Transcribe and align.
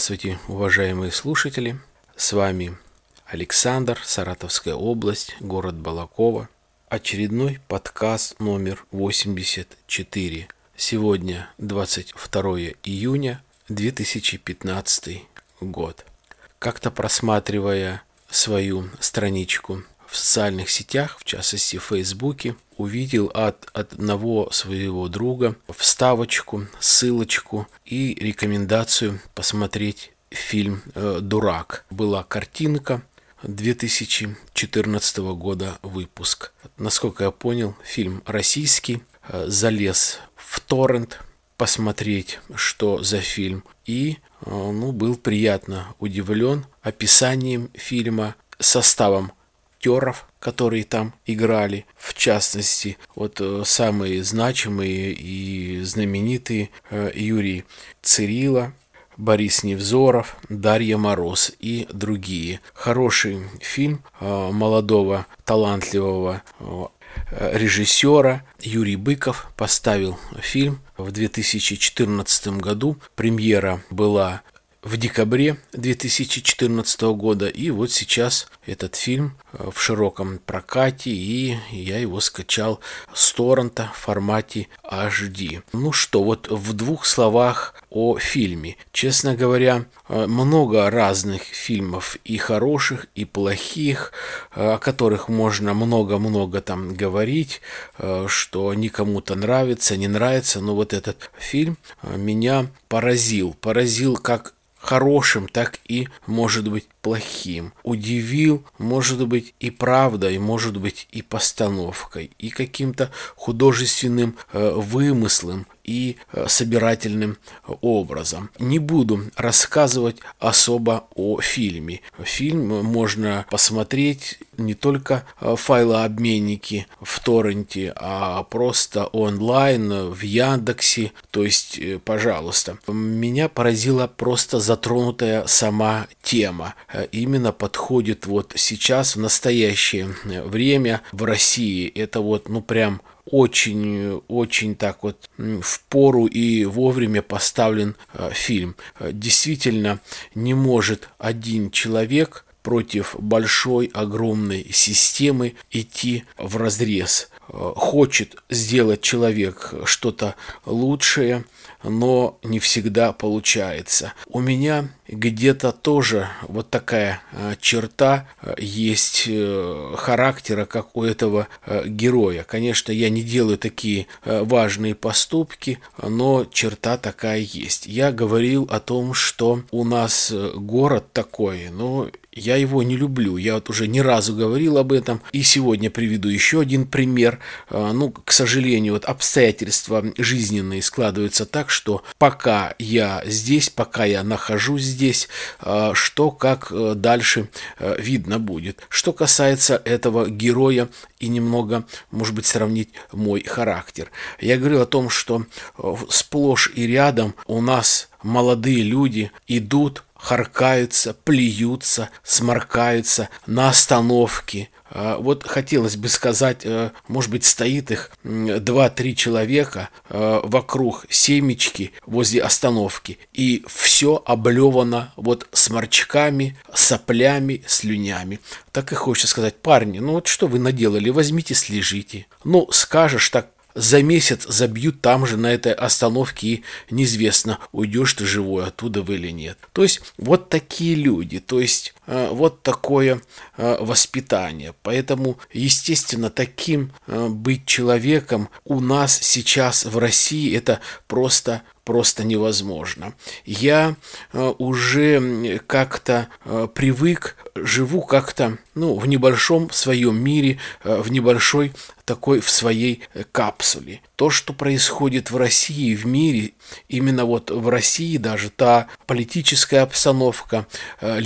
Здравствуйте, 0.00 0.38
уважаемые 0.48 1.12
слушатели. 1.12 1.78
С 2.16 2.32
вами 2.32 2.74
Александр, 3.26 4.00
Саратовская 4.02 4.74
область, 4.74 5.36
город 5.40 5.74
Балакова. 5.74 6.48
Очередной 6.88 7.60
подкаст 7.68 8.40
номер 8.40 8.82
84. 8.92 10.48
Сегодня 10.74 11.50
22 11.58 12.42
июня 12.82 13.44
2015 13.68 15.22
год. 15.60 16.06
Как-то 16.58 16.90
просматривая 16.90 18.02
свою 18.30 18.88
страничку 19.00 19.84
в 20.10 20.16
социальных 20.16 20.70
сетях, 20.70 21.18
в 21.18 21.24
частности 21.24 21.76
в 21.76 21.84
Фейсбуке, 21.84 22.56
увидел 22.76 23.30
от 23.34 23.68
одного 23.72 24.50
своего 24.50 25.08
друга 25.08 25.56
вставочку, 25.68 26.66
ссылочку 26.80 27.68
и 27.84 28.14
рекомендацию 28.14 29.20
посмотреть 29.34 30.12
фильм 30.30 30.82
э, 30.94 31.18
«Дурак». 31.20 31.84
Была 31.90 32.22
картинка 32.24 33.02
2014 33.42 35.18
года 35.18 35.78
выпуск. 35.82 36.52
Насколько 36.76 37.24
я 37.24 37.30
понял, 37.30 37.76
фильм 37.84 38.22
российский. 38.26 39.02
Э, 39.28 39.44
залез 39.46 40.18
в 40.34 40.60
торрент 40.60 41.20
посмотреть, 41.56 42.40
что 42.54 43.02
за 43.02 43.20
фильм. 43.20 43.64
И 43.84 44.18
э, 44.44 44.50
ну, 44.50 44.92
был 44.92 45.16
приятно 45.16 45.94
удивлен 45.98 46.66
описанием 46.82 47.70
фильма, 47.74 48.34
составом 48.58 49.32
актеров, 49.80 50.26
которые 50.38 50.84
там 50.84 51.14
играли. 51.26 51.86
В 51.96 52.12
частности, 52.14 52.98
вот 53.14 53.40
э, 53.40 53.62
самые 53.64 54.22
значимые 54.22 55.12
и 55.12 55.80
знаменитые 55.82 56.68
э, 56.90 57.10
Юрий 57.14 57.64
Цирила, 58.02 58.72
Борис 59.16 59.64
Невзоров, 59.64 60.36
Дарья 60.50 60.98
Мороз 60.98 61.52
и 61.58 61.86
другие. 61.92 62.60
Хороший 62.74 63.40
фильм 63.60 64.02
э, 64.20 64.50
молодого, 64.52 65.26
талантливого 65.44 66.42
режиссера 67.30 68.44
Юрий 68.60 68.96
Быков 68.96 69.48
поставил 69.56 70.18
фильм 70.40 70.80
в 70.96 71.10
2014 71.10 72.48
году. 72.58 72.98
Премьера 73.16 73.82
была 73.90 74.42
в 74.82 74.96
декабре 74.96 75.56
2014 75.72 77.00
года. 77.02 77.48
И 77.48 77.70
вот 77.70 77.90
сейчас 77.90 78.48
этот 78.66 78.96
фильм 78.96 79.36
в 79.52 79.80
широком 79.80 80.38
прокате, 80.44 81.10
и 81.10 81.58
я 81.70 81.98
его 81.98 82.20
скачал 82.20 82.80
с 83.12 83.32
торрента 83.32 83.90
в 83.94 83.98
формате 83.98 84.68
HD. 84.84 85.62
Ну 85.72 85.92
что, 85.92 86.22
вот 86.22 86.48
в 86.48 86.72
двух 86.72 87.06
словах 87.06 87.74
о 87.90 88.18
фильме. 88.18 88.76
Честно 88.92 89.34
говоря, 89.34 89.86
э, 90.08 90.26
много 90.26 90.90
разных 90.90 91.42
фильмов 91.42 92.16
и 92.24 92.36
хороших, 92.36 93.06
и 93.14 93.24
плохих, 93.24 94.12
э, 94.54 94.74
о 94.74 94.78
которых 94.78 95.28
можно 95.28 95.74
много-много 95.74 96.60
там 96.60 96.94
говорить, 96.94 97.60
что 98.26 98.68
они 98.70 98.88
кому-то 98.88 99.34
нравится, 99.34 99.96
не 99.96 100.08
нравится, 100.08 100.60
но 100.60 100.74
вот 100.74 100.92
этот 100.92 101.30
фильм 101.38 101.76
меня 102.02 102.66
поразил. 102.88 103.54
Поразил 103.60 104.16
как 104.16 104.54
хорошим, 104.80 105.46
так 105.46 105.78
и, 105.86 106.08
может 106.26 106.68
быть, 106.68 106.88
плохим. 107.02 107.72
Удивил, 107.82 108.64
может 108.78 109.26
быть, 109.26 109.54
и 109.60 109.70
правдой, 109.70 110.38
может 110.38 110.76
быть, 110.78 111.06
и 111.12 111.22
постановкой, 111.22 112.30
и 112.38 112.50
каким-то 112.50 113.10
художественным 113.36 114.36
э, 114.52 114.72
вымыслом, 114.74 115.66
и 115.90 116.16
э, 116.32 116.46
собирательным 116.46 117.38
образом. 117.80 118.50
Не 118.60 118.78
буду 118.78 119.24
рассказывать 119.36 120.18
особо 120.38 121.04
о 121.16 121.40
фильме. 121.40 122.00
Фильм 122.22 122.84
можно 122.84 123.44
посмотреть 123.50 124.38
не 124.56 124.74
только 124.74 125.24
в 125.40 125.56
файлообменнике 125.56 126.86
в 127.00 127.18
торренте, 127.20 127.92
а 127.96 128.44
просто 128.44 129.06
онлайн 129.06 130.10
в 130.10 130.20
Яндексе. 130.22 131.12
То 131.32 131.42
есть, 131.42 131.78
э, 131.78 131.98
пожалуйста. 131.98 132.78
Меня 132.86 133.48
поразила 133.48 134.06
просто 134.06 134.60
затронутая 134.60 135.46
сама 135.48 136.06
тема. 136.22 136.74
Э, 136.92 137.06
именно 137.10 137.50
подходит 137.50 138.26
вот 138.26 138.52
сейчас, 138.54 139.16
в 139.16 139.20
настоящее 139.20 140.14
время 140.24 141.00
в 141.10 141.24
России. 141.24 141.88
Это 141.88 142.20
вот, 142.20 142.48
ну, 142.48 142.60
прям 142.62 143.00
очень-очень 143.24 144.74
так 144.74 145.02
вот 145.02 145.30
в 145.36 145.82
пору 145.88 146.26
и 146.26 146.64
вовремя 146.64 147.22
поставлен 147.22 147.96
э, 148.14 148.30
фильм. 148.32 148.76
Э, 148.98 149.10
действительно, 149.12 150.00
не 150.34 150.54
может 150.54 151.08
один 151.18 151.70
человек 151.70 152.44
против 152.62 153.16
большой, 153.18 153.90
огромной 153.92 154.70
системы 154.72 155.54
идти 155.70 156.24
в 156.36 156.56
разрез. 156.56 157.30
Э, 157.52 157.72
хочет 157.74 158.36
сделать 158.48 159.00
человек 159.00 159.74
что-то 159.84 160.34
лучшее, 160.66 161.44
но 161.82 162.38
не 162.42 162.58
всегда 162.58 163.12
получается. 163.12 164.12
У 164.26 164.40
меня 164.40 164.88
где-то 165.08 165.72
тоже 165.72 166.28
вот 166.42 166.70
такая 166.70 167.22
э, 167.32 167.54
черта 167.60 168.28
э, 168.42 168.54
есть 168.58 169.28
характера, 169.96 170.64
как 170.64 170.96
у 170.96 171.02
этого 171.02 171.48
героя. 171.86 172.44
Конечно, 172.44 172.92
я 172.92 173.10
не 173.10 173.22
делаю 173.22 173.58
такие 173.58 174.06
важные 174.24 174.94
поступки, 174.94 175.80
но 176.00 176.44
черта 176.44 176.98
такая 176.98 177.40
есть. 177.40 177.86
Я 177.86 178.12
говорил 178.12 178.68
о 178.70 178.80
том, 178.80 179.14
что 179.14 179.62
у 179.70 179.84
нас 179.84 180.32
город 180.54 181.12
такой, 181.12 181.68
но 181.70 182.08
я 182.32 182.56
его 182.56 182.82
не 182.82 182.96
люблю. 182.96 183.36
Я 183.36 183.54
вот 183.54 183.70
уже 183.70 183.88
ни 183.88 183.98
разу 183.98 184.34
говорил 184.34 184.78
об 184.78 184.92
этом. 184.92 185.20
И 185.32 185.42
сегодня 185.42 185.90
приведу 185.90 186.28
еще 186.28 186.60
один 186.60 186.86
пример. 186.86 187.40
А, 187.68 187.92
ну, 187.92 188.10
к 188.10 188.32
сожалению, 188.32 188.94
вот 188.94 189.04
обстоятельства 189.04 190.04
жизненные 190.16 190.82
складываются 190.82 191.44
так, 191.44 191.70
что 191.70 192.02
пока 192.18 192.74
я 192.78 193.22
здесь, 193.26 193.68
пока 193.68 194.04
я 194.04 194.22
нахожусь 194.22 194.82
здесь, 194.82 195.28
а, 195.58 195.92
что 195.94 196.30
как 196.30 196.68
э, 196.70 196.94
дальше 196.94 197.48
э, 197.78 197.96
видно 197.98 198.38
будет. 198.38 198.80
Что 198.88 199.12
касается 199.12 199.80
этого 199.84 200.28
героя 200.30 200.88
и 201.18 201.28
немного, 201.28 201.84
может 202.10 202.34
быть, 202.34 202.46
сравнить 202.46 202.90
мой 203.12 203.42
характер. 203.42 204.10
Я 204.40 204.56
говорил 204.56 204.82
о 204.82 204.86
том, 204.86 205.10
что 205.10 205.46
э, 205.78 205.94
сплошь 206.08 206.70
и 206.74 206.86
рядом 206.86 207.34
у 207.46 207.60
нас 207.60 208.08
молодые 208.22 208.82
люди 208.82 209.30
идут 209.48 210.04
харкаются, 210.20 211.14
плюются, 211.14 212.10
сморкаются 212.22 213.28
на 213.46 213.70
остановке. 213.70 214.68
А, 214.92 215.18
вот 215.18 215.46
хотелось 215.46 215.96
бы 215.96 216.08
сказать, 216.08 216.62
э, 216.64 216.90
может 217.06 217.30
быть, 217.30 217.44
стоит 217.44 217.90
их 217.90 218.10
два-три 218.24 219.14
человека 219.16 219.88
э, 220.08 220.40
вокруг 220.42 221.06
семечки 221.08 221.92
возле 222.06 222.42
остановки, 222.42 223.18
и 223.32 223.64
все 223.68 224.22
облевано 224.26 225.12
вот 225.16 225.46
сморчками, 225.52 226.58
соплями, 226.74 227.62
слюнями. 227.66 228.40
Так 228.72 228.92
и 228.92 228.96
хочется 228.96 229.28
сказать, 229.28 229.56
парни, 229.56 230.00
ну 230.00 230.12
вот 230.14 230.26
что 230.26 230.48
вы 230.48 230.58
наделали, 230.58 231.10
возьмите, 231.10 231.54
слежите. 231.54 232.26
Ну, 232.44 232.68
скажешь 232.72 233.28
так 233.30 233.50
за 233.74 234.02
месяц 234.02 234.46
забьют 234.48 235.00
там 235.00 235.26
же, 235.26 235.36
на 235.36 235.52
этой 235.52 235.72
остановке, 235.72 236.48
и 236.48 236.64
неизвестно, 236.90 237.58
уйдешь 237.72 238.14
ты 238.14 238.26
живой 238.26 238.66
оттуда 238.66 239.02
вы 239.02 239.14
или 239.14 239.30
нет. 239.30 239.58
То 239.72 239.82
есть 239.82 240.00
вот 240.18 240.48
такие 240.48 240.94
люди, 240.94 241.40
то 241.40 241.60
есть 241.60 241.94
вот 242.30 242.62
такое 242.62 243.20
э, 243.56 243.76
воспитание. 243.80 244.74
Поэтому, 244.82 245.38
естественно, 245.52 246.28
таким 246.28 246.92
э, 247.06 247.28
быть 247.28 247.66
человеком 247.66 248.48
у 248.64 248.80
нас 248.80 249.16
сейчас 249.16 249.84
в 249.84 249.96
России 249.96 250.56
это 250.56 250.80
просто 251.06 251.62
просто 251.84 252.22
невозможно. 252.22 253.14
Я 253.44 253.96
уже 254.32 255.60
как-то 255.66 256.28
привык, 256.74 257.36
живу 257.56 258.02
как-то 258.02 258.58
ну, 258.76 258.96
в 258.96 259.08
небольшом 259.08 259.70
своем 259.70 260.22
мире, 260.22 260.58
в 260.84 261.10
небольшой 261.10 261.72
такой 262.10 262.40
в 262.40 262.50
своей 262.50 263.04
э, 263.14 263.22
капсуле. 263.30 264.00
То, 264.16 264.30
что 264.30 264.52
происходит 264.52 265.30
в 265.30 265.36
России, 265.36 265.94
в 265.94 266.06
мире, 266.06 266.54
именно 266.88 267.24
вот 267.24 267.52
в 267.52 267.68
России 267.68 268.16
даже 268.16 268.50
та 268.50 268.88
политическая 269.06 269.78
обстановка, 269.78 270.66
э, 271.00 271.20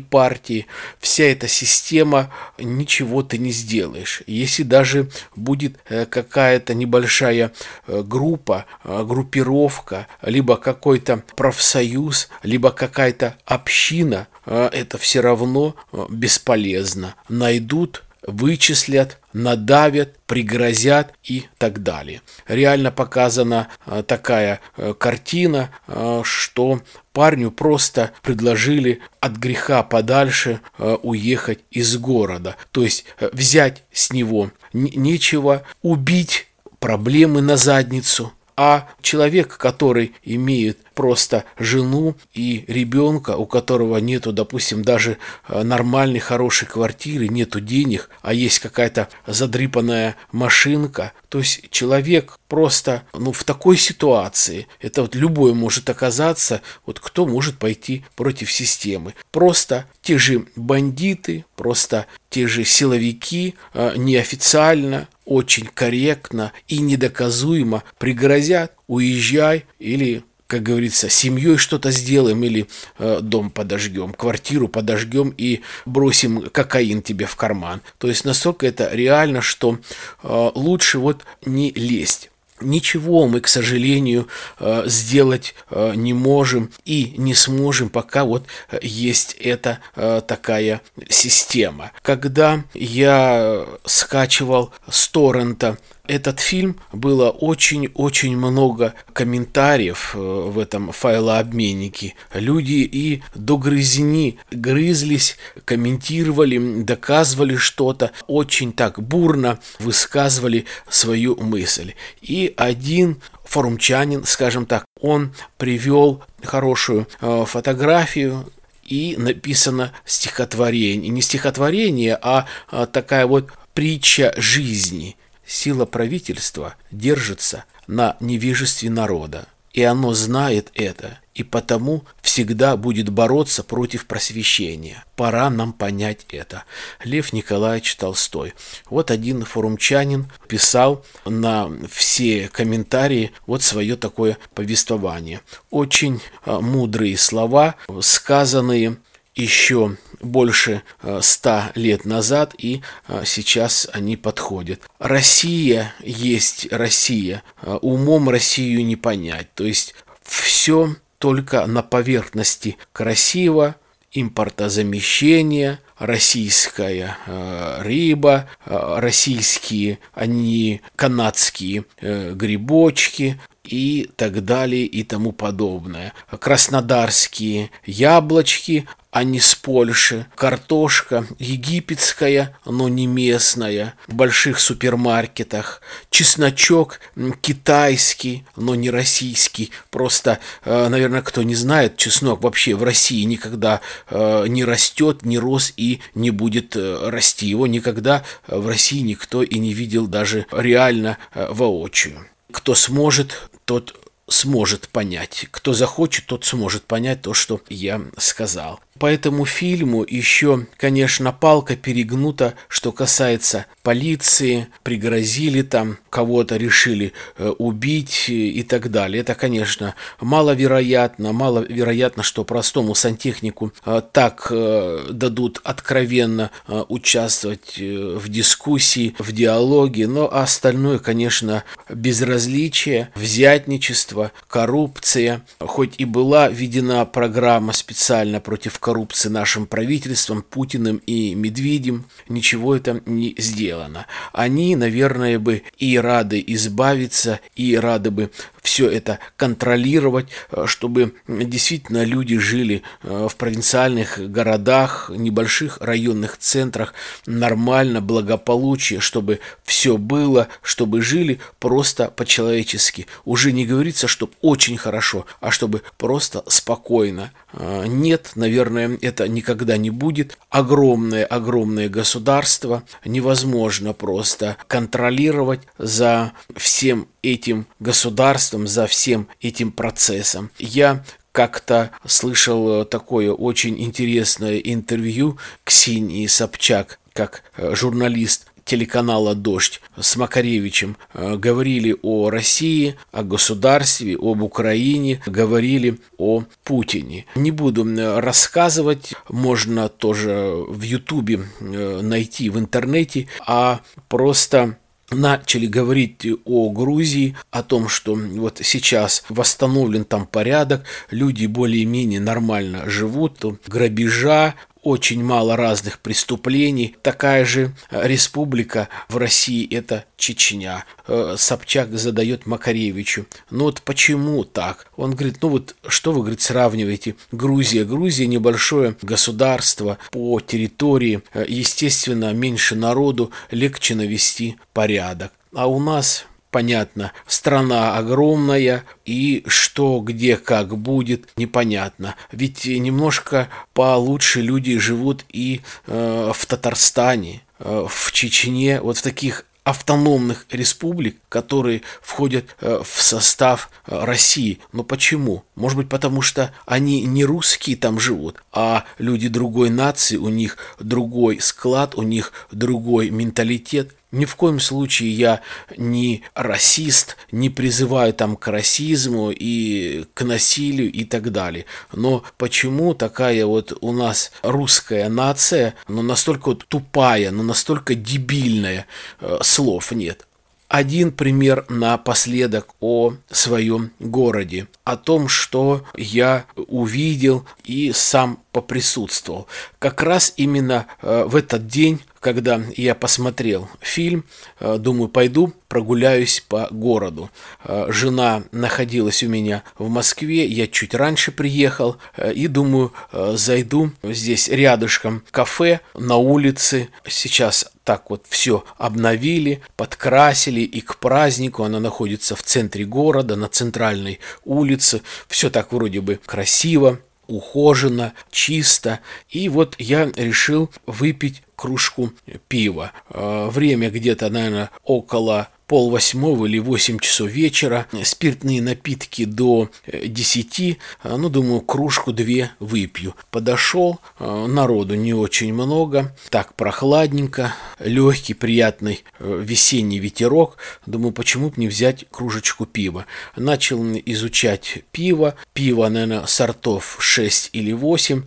партии, 0.00 0.66
вся 0.98 1.24
эта 1.24 1.48
система, 1.48 2.30
ничего 2.58 3.22
ты 3.22 3.38
не 3.38 3.50
сделаешь. 3.50 4.22
Если 4.26 4.62
даже 4.62 5.10
будет 5.36 5.76
э, 5.88 6.06
какая-то 6.06 6.74
небольшая 6.74 7.52
группа, 7.86 8.66
группировка, 8.84 10.06
либо 10.22 10.56
какой-то 10.56 11.22
профсоюз, 11.36 12.28
либо 12.42 12.70
какая-то 12.70 13.36
община, 13.44 14.28
это 14.46 14.98
все 14.98 15.20
равно 15.20 15.74
бесполезно. 16.08 17.14
Найдут 17.28 18.02
вычислят, 18.26 19.18
надавят, 19.32 20.16
пригрозят 20.26 21.14
и 21.24 21.46
так 21.58 21.82
далее. 21.82 22.22
Реально 22.46 22.90
показана 22.90 23.68
э, 23.86 24.02
такая 24.06 24.60
э, 24.76 24.94
картина, 24.94 25.70
э, 25.86 26.22
что 26.24 26.80
парню 27.12 27.50
просто 27.50 28.12
предложили 28.22 29.00
от 29.20 29.32
греха 29.36 29.82
подальше 29.82 30.60
уехать 30.78 31.60
из 31.70 31.96
города. 31.96 32.56
То 32.70 32.82
есть 32.82 33.04
взять 33.20 33.84
с 33.92 34.12
него 34.12 34.50
нечего, 34.72 35.62
убить 35.82 36.48
проблемы 36.78 37.40
на 37.40 37.56
задницу– 37.56 38.32
а 38.62 38.90
человек, 39.00 39.56
который 39.56 40.12
имеет 40.22 40.84
просто 40.92 41.44
жену 41.58 42.14
и 42.34 42.66
ребенка, 42.68 43.38
у 43.38 43.46
которого 43.46 43.96
нету, 43.96 44.34
допустим, 44.34 44.82
даже 44.82 45.16
э, 45.48 45.62
нормальной, 45.62 46.18
хорошей 46.18 46.68
квартиры, 46.68 47.28
нету 47.28 47.60
денег, 47.60 48.10
а 48.20 48.34
есть 48.34 48.58
какая-то 48.58 49.08
задрипанная 49.26 50.16
машинка, 50.30 51.14
то 51.30 51.38
есть 51.38 51.70
человек 51.70 52.38
просто, 52.48 53.04
ну, 53.14 53.32
в 53.32 53.44
такой 53.44 53.78
ситуации, 53.78 54.66
это 54.78 55.00
вот 55.00 55.14
любой 55.14 55.54
может 55.54 55.88
оказаться, 55.88 56.60
вот 56.84 57.00
кто 57.00 57.24
может 57.24 57.56
пойти 57.56 58.04
против 58.14 58.52
системы. 58.52 59.14
Просто 59.30 59.86
те 60.02 60.18
же 60.18 60.44
бандиты, 60.54 61.46
просто 61.56 62.04
те 62.30 62.46
же 62.46 62.64
силовики 62.64 63.54
э, 63.74 63.94
неофициально 63.96 65.08
очень 65.24 65.66
корректно 65.66 66.52
и 66.68 66.78
недоказуемо 66.78 67.82
пригрозят, 67.98 68.72
уезжай 68.86 69.66
или 69.78 70.24
как 70.50 70.64
говорится, 70.64 71.08
семьей 71.08 71.58
что-то 71.58 71.92
сделаем 71.92 72.42
или 72.42 72.66
э, 72.98 73.20
дом 73.22 73.50
подожгем, 73.50 74.12
квартиру 74.12 74.66
подожгем 74.66 75.32
и 75.38 75.60
бросим 75.86 76.50
кокаин 76.50 77.02
тебе 77.02 77.26
в 77.26 77.36
карман. 77.36 77.82
То 77.98 78.08
есть 78.08 78.24
настолько 78.24 78.66
это 78.66 78.90
реально, 78.92 79.42
что 79.42 79.78
э, 80.24 80.50
лучше 80.56 80.98
вот 80.98 81.24
не 81.46 81.70
лезть. 81.70 82.29
Ничего 82.60 83.26
мы, 83.26 83.40
к 83.40 83.48
сожалению, 83.48 84.28
э, 84.58 84.84
сделать 84.86 85.54
э, 85.70 85.92
не 85.94 86.12
можем 86.12 86.70
и 86.84 87.14
не 87.16 87.34
сможем, 87.34 87.88
пока 87.88 88.24
вот 88.24 88.46
э, 88.70 88.78
есть 88.82 89.36
эта 89.40 89.78
такая 89.94 90.80
система. 91.08 91.92
Когда 92.02 92.64
я 92.74 93.66
скачивал 93.84 94.72
с 94.88 95.08
торрента 95.08 95.78
этот 96.10 96.40
фильм 96.40 96.76
было 96.92 97.30
очень-очень 97.30 98.36
много 98.36 98.94
комментариев 99.12 100.12
в 100.14 100.58
этом 100.58 100.90
файлообменнике. 100.90 102.14
Люди 102.34 102.82
и 102.82 103.22
до 103.36 103.56
грызни 103.56 104.36
грызлись, 104.50 105.36
комментировали, 105.64 106.82
доказывали 106.82 107.54
что-то, 107.54 108.10
очень 108.26 108.72
так 108.72 109.00
бурно 109.00 109.60
высказывали 109.78 110.66
свою 110.88 111.36
мысль. 111.36 111.94
И 112.20 112.52
один 112.56 113.22
форумчанин, 113.44 114.24
скажем 114.24 114.66
так, 114.66 114.86
он 115.00 115.32
привел 115.58 116.24
хорошую 116.42 117.06
э, 117.20 117.44
фотографию 117.46 118.50
и 118.84 119.14
написано 119.16 119.92
стихотворение. 120.04 121.08
Не 121.08 121.22
стихотворение, 121.22 122.18
а, 122.20 122.46
а 122.68 122.86
такая 122.86 123.28
вот 123.28 123.50
притча 123.74 124.34
жизни. 124.36 125.16
Сила 125.50 125.84
правительства 125.84 126.76
держится 126.92 127.64
на 127.88 128.16
невежестве 128.20 128.88
народа. 128.88 129.48
И 129.72 129.82
оно 129.82 130.14
знает 130.14 130.70
это, 130.74 131.18
и 131.34 131.42
потому 131.42 132.04
всегда 132.22 132.76
будет 132.76 133.08
бороться 133.08 133.64
против 133.64 134.06
просвещения. 134.06 135.04
Пора 135.16 135.50
нам 135.50 135.72
понять 135.72 136.24
это. 136.28 136.62
Лев 137.02 137.32
Николаевич 137.32 137.96
Толстой. 137.96 138.54
Вот 138.88 139.10
один 139.10 139.44
форумчанин 139.44 140.30
писал 140.46 141.04
на 141.24 141.68
все 141.90 142.48
комментарии 142.48 143.32
вот 143.48 143.64
свое 143.64 143.96
такое 143.96 144.38
повествование. 144.54 145.40
Очень 145.70 146.20
а, 146.44 146.60
мудрые 146.60 147.18
слова, 147.18 147.74
сказанные 148.00 148.98
еще 149.34 149.96
больше 150.20 150.82
э, 151.02 151.20
ста 151.22 151.72
лет 151.74 152.04
назад, 152.04 152.54
и 152.58 152.82
э, 153.08 153.22
сейчас 153.24 153.88
они 153.92 154.16
подходят. 154.16 154.82
Россия 154.98 155.94
есть 156.00 156.70
Россия. 156.72 157.42
Э, 157.62 157.78
умом 157.80 158.28
Россию 158.28 158.84
не 158.84 158.96
понять. 158.96 159.52
То 159.54 159.64
есть 159.64 159.94
все 160.22 160.96
только 161.18 161.66
на 161.66 161.82
поверхности 161.82 162.76
красиво, 162.92 163.76
импортозамещение, 164.12 165.78
российская 165.98 167.16
э, 167.26 167.82
рыба, 167.82 168.48
э, 168.66 168.94
российские, 168.98 169.98
они 170.14 170.80
канадские 170.96 171.84
э, 172.00 172.32
грибочки, 172.34 173.40
и 173.70 174.10
так 174.16 174.44
далее 174.44 174.84
и 174.84 175.04
тому 175.04 175.32
подобное. 175.32 176.12
Краснодарские 176.38 177.70
яблочки, 177.86 178.88
а 179.10 179.24
не 179.24 179.40
с 179.40 179.54
Польши. 179.54 180.26
Картошка 180.36 181.26
египетская, 181.38 182.56
но 182.64 182.88
не 182.88 183.06
местная, 183.06 183.94
в 184.06 184.14
больших 184.14 184.60
супермаркетах. 184.60 185.82
Чесночок 186.10 187.00
китайский, 187.40 188.44
но 188.56 188.74
не 188.74 188.90
российский. 188.90 189.70
Просто, 189.90 190.38
э, 190.64 190.88
наверное, 190.88 191.22
кто 191.22 191.42
не 191.42 191.54
знает, 191.54 191.96
чеснок 191.96 192.42
вообще 192.42 192.74
в 192.74 192.84
России 192.84 193.22
никогда 193.24 193.80
э, 194.08 194.46
не 194.48 194.64
растет, 194.64 195.24
не 195.24 195.38
рос 195.38 195.72
и 195.76 196.00
не 196.14 196.30
будет 196.30 196.76
э, 196.76 197.08
расти. 197.08 197.46
Его 197.46 197.66
никогда 197.66 198.22
в 198.46 198.66
России 198.68 199.00
никто 199.00 199.42
и 199.42 199.58
не 199.58 199.72
видел 199.74 200.06
даже 200.06 200.46
реально 200.52 201.18
воочию. 201.34 202.26
Кто 202.52 202.74
сможет, 202.74 203.50
тот 203.64 203.96
сможет 204.28 204.88
понять. 204.88 205.46
Кто 205.50 205.72
захочет, 205.72 206.26
тот 206.26 206.44
сможет 206.44 206.84
понять 206.84 207.22
то, 207.22 207.34
что 207.34 207.60
я 207.68 208.00
сказал. 208.16 208.80
По 209.00 209.06
этому 209.06 209.46
фильму 209.46 210.04
еще, 210.06 210.66
конечно, 210.76 211.32
палка 211.32 211.74
перегнута, 211.74 212.52
что 212.68 212.92
касается 212.92 213.64
полиции, 213.82 214.66
пригрозили 214.82 215.62
там, 215.62 215.96
кого-то 216.10 216.56
решили 216.56 217.14
э, 217.38 217.48
убить 217.56 218.28
и 218.28 218.62
так 218.62 218.90
далее. 218.90 219.22
Это, 219.22 219.34
конечно, 219.34 219.94
маловероятно. 220.20 221.32
Маловероятно, 221.32 222.22
что 222.22 222.44
простому 222.44 222.94
сантехнику 222.94 223.72
э, 223.86 224.02
так 224.12 224.48
э, 224.50 225.06
дадут 225.10 225.62
откровенно 225.64 226.50
участвовать 226.88 227.78
в 227.78 228.28
дискуссии, 228.28 229.14
в 229.18 229.32
диалоге. 229.32 230.08
Но 230.08 230.30
остальное, 230.30 230.98
конечно, 230.98 231.64
безразличие, 231.88 233.08
взятничество, 233.14 234.32
коррупция. 234.46 235.42
Хоть 235.58 235.94
и 235.96 236.04
была 236.04 236.48
введена 236.48 237.06
программа 237.06 237.72
специально 237.72 238.40
против 238.40 238.78
коррупции, 238.78 238.89
коррупции 238.90 239.28
нашим 239.28 239.66
правительством, 239.66 240.42
Путиным 240.42 241.00
и 241.06 241.32
Медведем, 241.36 242.06
ничего 242.28 242.74
это 242.74 243.00
не 243.06 243.36
сделано. 243.38 244.06
Они, 244.32 244.74
наверное, 244.74 245.38
бы 245.38 245.62
и 245.78 245.96
рады 245.96 246.42
избавиться, 246.44 247.38
и 247.54 247.76
рады 247.76 248.10
бы 248.10 248.30
все 248.70 248.88
это 248.88 249.18
контролировать, 249.36 250.28
э, 250.52 250.66
чтобы 250.66 251.14
действительно 251.26 252.04
люди 252.04 252.38
жили 252.38 252.84
э, 253.02 253.26
в 253.28 253.34
провинциальных 253.34 254.30
городах, 254.30 255.10
небольших 255.12 255.78
районных 255.80 256.36
центрах 256.38 256.94
нормально, 257.26 258.00
благополучие, 258.00 259.00
чтобы 259.00 259.40
все 259.64 259.96
было, 259.96 260.46
чтобы 260.62 261.02
жили 261.02 261.40
просто 261.58 262.12
по-человечески. 262.12 263.08
Уже 263.24 263.50
не 263.50 263.66
говорится, 263.66 264.06
чтобы 264.06 264.34
очень 264.40 264.76
хорошо, 264.76 265.26
а 265.40 265.50
чтобы 265.50 265.82
просто 265.98 266.44
спокойно. 266.46 267.32
Э, 267.52 267.86
нет, 267.88 268.30
наверное, 268.36 268.96
это 269.02 269.26
никогда 269.26 269.78
не 269.78 269.90
будет. 269.90 270.38
Огромное-огромное 270.48 271.88
государство 271.88 272.84
невозможно 273.04 273.94
просто 273.94 274.58
контролировать 274.68 275.62
за 275.76 276.34
всем 276.54 277.08
этим 277.22 277.66
государством, 277.78 278.66
за 278.66 278.86
всем 278.86 279.28
этим 279.40 279.72
процессом. 279.72 280.50
Я 280.58 281.04
как-то 281.32 281.90
слышал 282.06 282.84
такое 282.84 283.32
очень 283.32 283.80
интересное 283.80 284.58
интервью 284.58 285.38
Ксении 285.64 286.26
Собчак, 286.26 286.98
как 287.12 287.42
э, 287.56 287.74
журналист 287.74 288.46
телеканала 288.64 289.34
«Дождь» 289.34 289.80
с 289.98 290.16
Макаревичем 290.16 290.96
э, 291.12 291.36
говорили 291.36 291.96
о 292.02 292.30
России, 292.30 292.96
о 293.10 293.22
государстве, 293.22 294.16
об 294.16 294.42
Украине, 294.42 295.20
говорили 295.26 295.98
о 296.18 296.44
Путине. 296.62 297.26
Не 297.34 297.50
буду 297.50 297.84
рассказывать, 298.20 299.14
можно 299.28 299.88
тоже 299.88 300.54
в 300.68 300.82
Ютубе 300.82 301.40
э, 301.60 302.00
найти 302.02 302.48
в 302.48 302.58
интернете, 302.58 303.26
а 303.46 303.80
просто 304.08 304.76
начали 305.10 305.66
говорить 305.66 306.26
о 306.44 306.70
Грузии, 306.70 307.36
о 307.50 307.62
том, 307.62 307.88
что 307.88 308.14
вот 308.14 308.60
сейчас 308.62 309.24
восстановлен 309.28 310.04
там 310.04 310.26
порядок, 310.26 310.84
люди 311.10 311.46
более-менее 311.46 312.20
нормально 312.20 312.88
живут, 312.88 313.44
грабежа, 313.66 314.54
очень 314.82 315.22
мало 315.22 315.56
разных 315.56 315.98
преступлений. 315.98 316.96
Такая 317.02 317.44
же 317.44 317.74
республика 317.90 318.88
в 319.08 319.16
России– 319.16 319.68
это 319.74 320.04
Чечня. 320.16 320.84
Э, 321.06 321.34
Собчак 321.38 321.96
задает 321.98 322.46
Макаревичу. 322.46 323.26
Ну 323.50 323.64
вот 323.64 323.82
почему 323.82 324.44
так? 324.44 324.86
Он 324.96 325.14
говорит, 325.14 325.38
ну 325.42 325.48
вот 325.48 325.74
что 325.88 326.12
вы, 326.12 326.20
говорит, 326.20 326.40
сравниваете? 326.40 327.16
Грузия. 327.32 327.84
Грузия 327.84 328.26
небольшое 328.26 328.96
государство 329.02 329.98
по 330.10 330.40
территории. 330.40 331.22
Э, 331.32 331.44
естественно, 331.48 332.32
меньше 332.32 332.74
народу, 332.74 333.30
легче 333.50 333.94
навести 333.94 334.56
порядок. 334.72 335.32
А 335.54 335.66
у 335.66 335.80
нас 335.80 336.26
понятно, 336.50 337.12
страна 337.26 337.96
огромная, 337.96 338.84
и 339.04 339.42
что, 339.46 340.00
где, 340.00 340.36
как 340.36 340.76
будет, 340.76 341.28
непонятно. 341.36 342.16
Ведь 342.32 342.64
немножко 342.64 343.48
получше 343.74 344.40
люди 344.40 344.78
живут 344.78 345.24
и 345.30 345.60
э, 345.86 346.32
в 346.34 346.46
Татарстане, 346.46 347.42
э, 347.58 347.86
в 347.88 348.12
Чечне, 348.12 348.80
вот 348.80 348.98
в 348.98 349.02
таких 349.02 349.44
автономных 349.64 350.46
республик, 350.50 351.18
которые 351.28 351.82
входят 352.00 352.56
э, 352.60 352.82
в 352.82 353.02
состав 353.02 353.70
э, 353.86 354.04
России. 354.04 354.58
Но 354.72 354.82
почему? 354.82 355.44
Может 355.54 355.78
быть, 355.78 355.88
потому 355.88 356.22
что 356.22 356.52
они 356.66 357.02
не 357.02 357.24
русские 357.24 357.76
там 357.76 358.00
живут, 358.00 358.42
а 358.52 358.84
люди 358.98 359.28
другой 359.28 359.70
нации, 359.70 360.16
у 360.16 360.28
них 360.28 360.56
другой 360.78 361.40
склад, 361.40 361.94
у 361.94 362.02
них 362.02 362.32
другой 362.50 363.10
менталитет. 363.10 363.94
Ни 364.12 364.24
в 364.24 364.34
коем 364.34 364.58
случае 364.58 365.12
я 365.12 365.40
не 365.76 366.22
расист, 366.34 367.16
не 367.30 367.48
призываю 367.48 368.12
там 368.12 368.36
к 368.36 368.48
расизму 368.48 369.30
и 369.30 370.04
к 370.14 370.24
насилию 370.24 370.90
и 370.90 371.04
так 371.04 371.30
далее. 371.30 371.66
Но 371.92 372.24
почему 372.36 372.94
такая 372.94 373.46
вот 373.46 373.72
у 373.80 373.92
нас 373.92 374.32
русская 374.42 375.08
нация, 375.08 375.74
но 375.86 376.02
настолько 376.02 376.54
тупая, 376.54 377.30
но 377.30 377.44
настолько 377.44 377.94
дебильная, 377.94 378.86
э, 379.20 379.38
слов 379.42 379.92
нет. 379.92 380.26
Один 380.66 381.10
пример 381.10 381.66
напоследок 381.68 382.74
о 382.78 383.14
своем 383.28 383.90
городе, 383.98 384.68
о 384.84 384.96
том, 384.96 385.28
что 385.28 385.84
я 385.96 386.46
увидел 386.54 387.44
и 387.64 387.90
сам 387.92 388.38
поприсутствовал. 388.52 389.48
Как 389.80 390.00
раз 390.00 390.32
именно 390.36 390.86
э, 391.02 391.24
в 391.26 391.34
этот 391.34 391.66
день 391.66 392.00
когда 392.20 392.60
я 392.76 392.94
посмотрел 392.94 393.68
фильм, 393.80 394.24
э, 394.60 394.76
думаю, 394.78 395.08
пойду 395.08 395.52
прогуляюсь 395.68 396.44
по 396.46 396.68
городу. 396.70 397.30
Э, 397.64 397.86
жена 397.88 398.44
находилась 398.52 399.22
у 399.22 399.28
меня 399.28 399.62
в 399.78 399.88
Москве, 399.88 400.46
я 400.46 400.66
чуть 400.66 400.94
раньше 400.94 401.32
приехал 401.32 401.96
э, 402.16 402.32
и 402.34 402.46
думаю, 402.46 402.92
зайду 403.12 403.92
здесь 404.02 404.48
рядышком 404.48 405.24
кафе 405.30 405.80
на 405.94 406.16
улице. 406.16 406.88
Сейчас 407.08 407.70
так 407.84 408.10
вот 408.10 408.26
все 408.28 408.64
обновили, 408.76 409.62
подкрасили 409.76 410.60
и 410.60 410.80
к 410.82 410.98
празднику 410.98 411.64
она 411.64 411.80
находится 411.80 412.36
в 412.36 412.42
центре 412.42 412.84
города, 412.84 413.36
на 413.36 413.48
центральной 413.48 414.20
улице. 414.44 415.00
Все 415.26 415.48
так 415.48 415.72
вроде 415.72 416.00
бы 416.00 416.20
красиво 416.26 416.98
ухоженно, 417.30 418.12
чисто. 418.30 419.00
И 419.28 419.48
вот 419.48 419.76
я 419.78 420.10
решил 420.16 420.70
выпить 420.86 421.42
кружку 421.56 422.12
пива. 422.48 422.92
Э, 423.10 423.48
время 423.50 423.90
где-то, 423.90 424.30
наверное, 424.30 424.70
около 424.84 425.48
пол 425.70 425.90
восьмого 425.90 426.46
или 426.46 426.58
восемь 426.58 426.98
часов 426.98 427.30
вечера, 427.30 427.86
спиртные 428.04 428.60
напитки 428.60 429.24
до 429.24 429.70
э, 429.86 430.06
десяти, 430.06 430.78
э, 431.02 431.16
ну, 431.16 431.28
думаю, 431.28 431.60
кружку-две 431.60 432.50
выпью. 432.58 433.14
Подошел, 433.30 434.00
народу 434.18 434.96
не 434.96 435.14
очень 435.14 435.54
много, 435.54 436.14
так 436.28 436.54
прохладненько, 436.54 437.54
легкий, 437.78 438.34
приятный 438.34 439.04
весенний 439.18 439.98
ветерок. 439.98 440.56
Думаю, 440.86 441.12
почему 441.12 441.50
бы 441.50 441.54
не 441.56 441.68
взять 441.68 442.04
кружечку 442.10 442.66
пива. 442.66 443.06
Начал 443.36 443.80
изучать 444.04 444.82
пиво, 444.90 445.36
пиво, 445.52 445.88
наверное, 445.88 446.26
сортов 446.26 446.96
6 446.98 447.50
или 447.52 447.72
8. 447.72 448.24